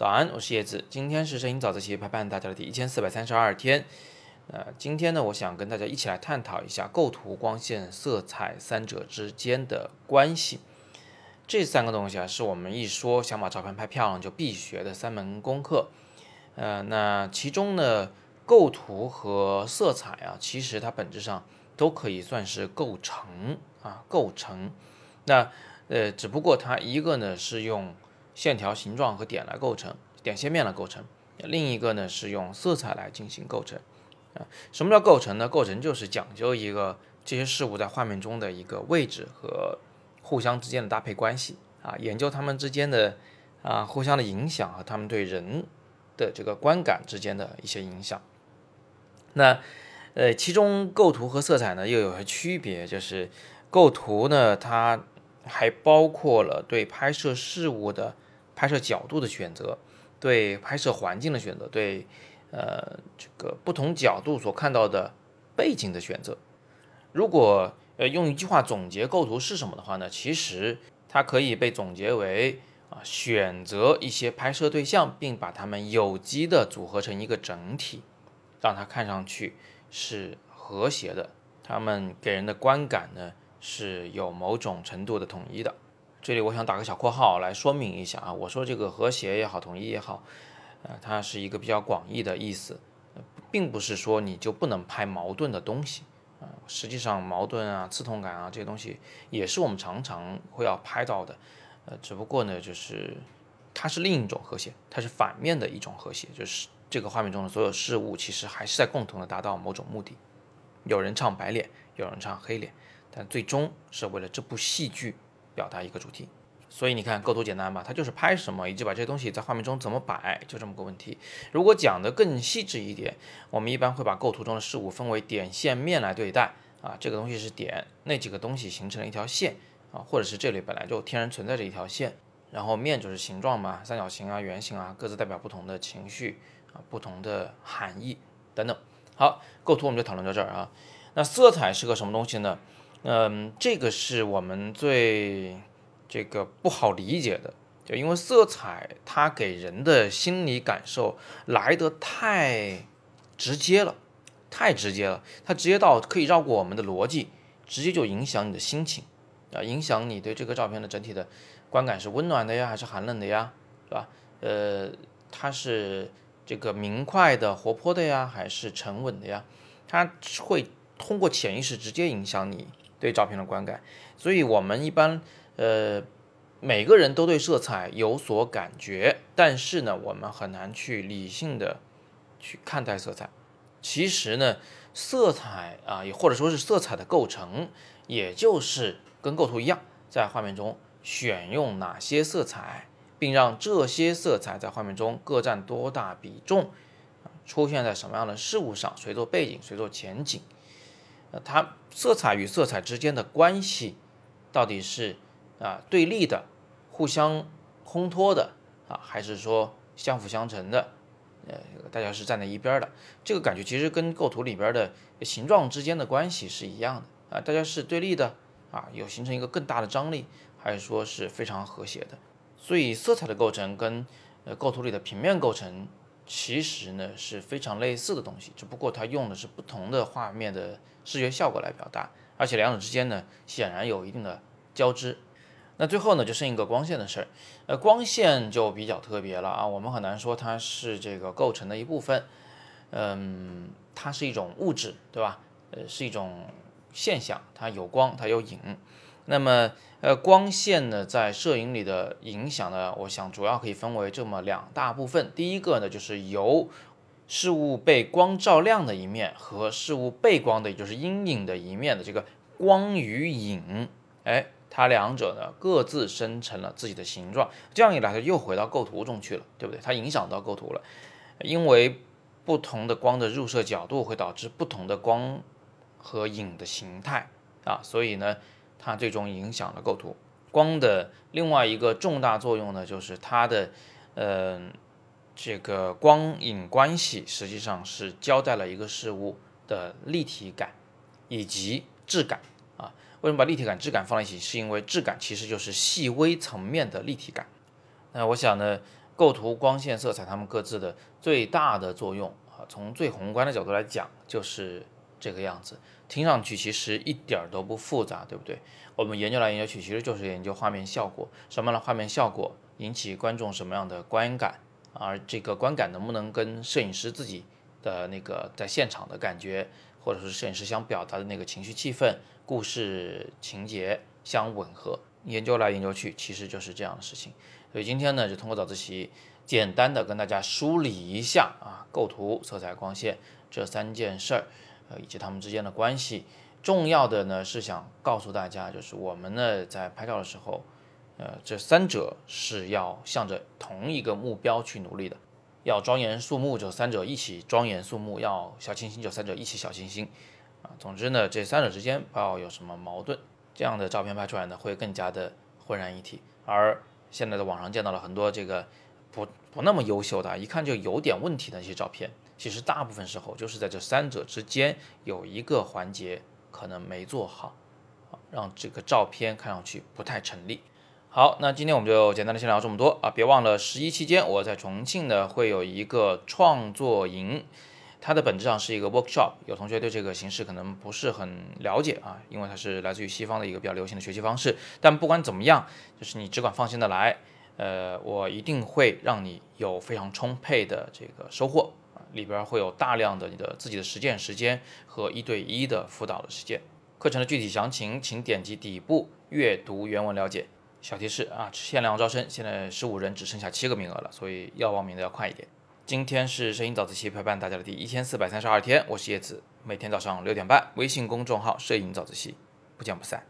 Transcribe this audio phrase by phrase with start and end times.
[0.00, 0.82] 早安，我是叶子。
[0.88, 3.84] 今天是摄影早自习陪伴大家的第一千四百三十二天。
[4.50, 10.60] 呃，今天呢，我想跟大家一起来探讨一下构图、光线、色彩三者之间的关系。
[11.46, 15.88] 这三个东西啊，是我们一说想把照片拍漂亮就必学的三门功课。
[16.56, 18.10] 呃，那其中呢，
[18.46, 21.44] 构图和色彩啊，其实它本质上
[21.76, 24.72] 都可以算是构成啊，构成。
[25.26, 25.52] 那
[25.88, 27.94] 呃，只不过它一个呢是用
[28.40, 31.02] 线条、形状和点来构成，点、线、面来构成；
[31.36, 33.78] 另一个呢是用色彩来进行构成。
[34.32, 35.46] 啊，什么叫构成呢？
[35.46, 39.78] 构成就是讲究一个这些事物在画面中的一个位置和
[40.22, 43.18] 互相之间的搭配关系啊，研究它们之间的
[43.62, 45.66] 啊互相的影响和它们对人
[46.16, 48.22] 的这个观感之间的一些影响。
[49.34, 49.60] 那
[50.14, 53.28] 呃，其中构图和色彩呢又有些区别，就是
[53.68, 55.04] 构图呢它
[55.44, 58.14] 还包括了对拍摄事物的。
[58.60, 59.78] 拍摄角度的选择，
[60.20, 62.06] 对拍摄环境的选择，对
[62.50, 65.14] 呃这个不同角度所看到的
[65.56, 66.36] 背景的选择。
[67.10, 70.10] 如果呃用一句话总结构图是什么的话呢？
[70.10, 70.76] 其实
[71.08, 78.02] 它可以被总结为啊选择一些拍摄对象，并把它们有机的组合成一个整体，
[78.60, 79.56] 让它看上去
[79.90, 81.30] 是和谐的，
[81.62, 85.74] 它们给人的观感呢是有某种程度的统一的。
[86.22, 90.22] 这里我想打个小括号来说明一下啊，我说这个和谐也好，统一也好，
[90.82, 92.78] 呃，它是一个比较广义的意思，
[93.50, 96.02] 并不是说你就不能拍矛盾的东西
[96.38, 96.44] 啊。
[96.66, 101.38] 实际上，矛盾啊、刺痛感啊这些东西也是我们常常会要拍到的，
[101.86, 103.16] 呃，只不过呢，就是
[103.72, 110.14] 它是另一种和谐，它是反面的一种和谐，就是这个画面中的所有事物其实还是在共同的达到某种目的。
[110.84, 112.74] 有人唱白脸，有人唱黑脸，
[113.10, 115.16] 但最终是为了这部戏剧。
[115.54, 116.28] 表达一个主题，
[116.68, 121.18] 所以你看构图简单吧，它就是拍什么，以及把这些东西在画面中怎么摆，就这么个问题。
[121.52, 123.16] 如果讲的更细致一点，
[123.50, 126.96] 我们一般会把构图中的事物分为点、线、面来对待啊。
[127.00, 129.56] 这个东西是点，那几个东西形成了一条线
[129.92, 132.16] 啊，或者是这里本来就天然存在着一条线，
[132.50, 136.40] 然后面就是形状嘛，三角形啊、圆形啊，各自代表不同的情绪
[136.72, 138.18] 啊、不同的含义
[138.54, 138.76] 等等。
[139.16, 140.70] 好，构图我们就讨论到这儿啊。
[141.14, 142.56] 那色彩是个什么东西呢？
[143.02, 145.56] 嗯，这个是我们最
[146.06, 147.54] 这个不好理解的，
[147.86, 151.16] 就因为色彩它给人的心理感受
[151.46, 152.84] 来得太
[153.38, 153.94] 直接了，
[154.50, 157.28] 太直接了，它直接到可以绕过我们的逻辑，
[157.66, 159.04] 直接就影响你的心情
[159.54, 161.26] 啊，影响你对这个照片的整体的
[161.70, 163.54] 观感是温暖的呀，还是寒冷的呀，
[163.88, 164.08] 是吧？
[164.42, 164.90] 呃，
[165.30, 166.10] 它是
[166.44, 169.44] 这个明快的、活泼的呀，还是沉稳的呀？
[169.88, 170.66] 它会
[170.98, 172.68] 通过潜意识直接影响你。
[173.00, 173.82] 对照片的观感，
[174.18, 175.22] 所以我们一般，
[175.56, 176.02] 呃，
[176.60, 181.78] 每个人都对色彩有所感觉，但是呢，我们很难去理性的
[182.38, 183.30] 去看待色彩。
[183.80, 184.58] 其实呢，
[184.92, 187.70] 色彩啊，也或者说是色彩的构成，
[188.06, 189.80] 也就是跟构图一样，
[190.10, 192.86] 在画面中选用哪些色彩，
[193.18, 196.70] 并让这些色彩在画面中各占多大比重，
[197.46, 200.42] 出现在什么样的事物上，谁做背景，谁做前景。
[201.32, 203.96] 呃，它色彩与色彩之间的关系
[204.52, 205.16] 到底是
[205.58, 206.44] 啊对立的、
[206.90, 207.46] 互相
[207.84, 208.52] 烘托的
[208.88, 210.88] 啊，还是说相辅相成的？
[211.48, 211.56] 呃，
[211.90, 212.88] 大家是站在一边的，
[213.24, 214.92] 这个感觉其实跟构图里边的
[215.22, 216.96] 形状之间的关系是一样
[217.30, 217.40] 的啊。
[217.40, 218.34] 大家是对立的
[218.70, 220.26] 啊，有形成一个更大的张力，
[220.58, 222.18] 还是说是非常和谐的？
[222.56, 224.06] 所以色彩的构成跟
[224.44, 225.88] 呃构图里的平面构成
[226.32, 230.78] 其实呢是非常类似的东西，只不过它用的是不同的画面的。
[231.02, 234.42] 视觉效果来表达，而且两者之间呢，显然有一定的
[234.74, 235.18] 交织。
[235.78, 237.26] 那最后呢，就剩一个光线的事儿。
[237.66, 242.22] 呃，光线就比较特别了啊，我们很难说它是这个构成的一部分。
[242.90, 245.40] 嗯，它是一种物质，对吧？
[245.70, 246.44] 呃，是一种
[246.92, 248.58] 现象，它有光，它有影。
[249.30, 249.70] 那么，
[250.00, 255.30] 呃，光线呢，在摄影里的影响呢，我想主要可以分为这么两大部分。
[255.36, 256.68] 第一个呢，就是由
[257.28, 262.24] 事物被光照亮的一面和事物背光的，也就是阴影的一面的这个
[262.58, 263.88] 光与影，
[264.24, 267.48] 哎，它两者呢各自生成了自己的形状。
[267.72, 269.80] 这样一来，它又回到构图中去了，对不对？
[269.80, 270.82] 它影响到构图了，
[271.42, 272.00] 因为
[272.44, 275.40] 不同的光的入射角度会导致不同的光
[275.98, 277.28] 和影的形态
[277.64, 278.36] 啊，所以呢，
[278.80, 280.16] 它最终影响了构图。
[280.50, 283.70] 光的另外一个重大作用呢，就是它的，
[284.14, 284.72] 嗯。
[285.42, 290.74] 这个光影关系实际上是交代了一个事物的立体感
[291.28, 292.40] 以及质感
[292.76, 292.92] 啊。
[293.22, 294.38] 为什么把立体感、质感放在一起？
[294.38, 297.46] 是因为质感其实就是细微层面的立体感。
[298.12, 298.80] 那我想呢，
[299.16, 304.84] 构图、光线、色彩，它们各自的最大的作用啊，从最宏观的角度来讲，就是
[305.18, 305.78] 这个样子。
[306.10, 308.58] 听上去其实一点都不复杂，对不对？
[308.96, 314.58] 我们研究来研究去，其实就是研究画面效果，什么样的画面效果引起观众什么样的观感，
[314.92, 317.44] 而这个观感能不能跟摄影师自己
[317.80, 319.68] 的那个在现场的感觉，
[320.04, 324.98] 或者是摄影师想表达的那个情绪、气氛、故事情节相吻合？
[325.24, 327.32] 研究来研究去，其实就是这样的事情。
[327.72, 329.10] 所以今天呢，就通过早自习，
[329.46, 333.18] 简单的跟大家梳理一下啊，构图、色彩、光线
[333.50, 334.46] 这三件事儿，
[334.90, 336.26] 呃，以及它们之间的关系。
[336.62, 340.62] 重要的呢是想告诉大家，就是我们呢在拍照的时候，
[341.16, 345.16] 呃，这三者是要向着同一个目标去努力的，
[345.64, 350.06] 要庄严肃穆，就三者一起庄严肃穆；要小清新，就三者一起小清新。
[350.62, 353.18] 啊，总之呢，这三者之间不要有什么矛盾，
[353.54, 355.32] 这样的照片拍出来呢会更加的
[355.64, 356.20] 浑然一体。
[356.44, 358.66] 而现在的网上见到了很多这个
[359.10, 362.10] 不不那么优秀的，一看就有点问题的一些照片，
[362.40, 366.22] 其实大部分时候就是在这三者之间有一个环节。
[366.52, 367.54] 可能没做好，
[368.32, 370.60] 让这个照片看上去不太成立。
[371.08, 373.08] 好，那今天我们就简单的先聊这么多啊！
[373.08, 377.44] 别忘了十一期间我在重庆呢会有一个创作营，
[378.00, 379.34] 它的本质上是一个 workshop。
[379.46, 384.56] 有同学对这个形式可能不是很了解啊，因为它是来自于西方的一个比较流行的学习方式。
[384.80, 385.64] 但不管怎么样，
[385.98, 387.18] 就是你只管放心的来，
[387.56, 391.72] 呃，我一定会让你有非常充沛的这个收获。
[392.12, 396.60] 里边会有大量的你的自己的实践时间和一对一的辅导的时间。
[396.98, 400.46] 课程的具体详情，请点击底部阅读原文了解。
[400.82, 405.46] 小提示啊，限量招生，现在十五人只剩下七个名额了，所以要报名的要快一点。
[405.84, 412.34] 今天是摄影早自习陪伴大家的第一千四百三十二天，我是叶子，每天早上六点半，微信公众号摄影早自习，
[412.76, 413.26] 不见不散。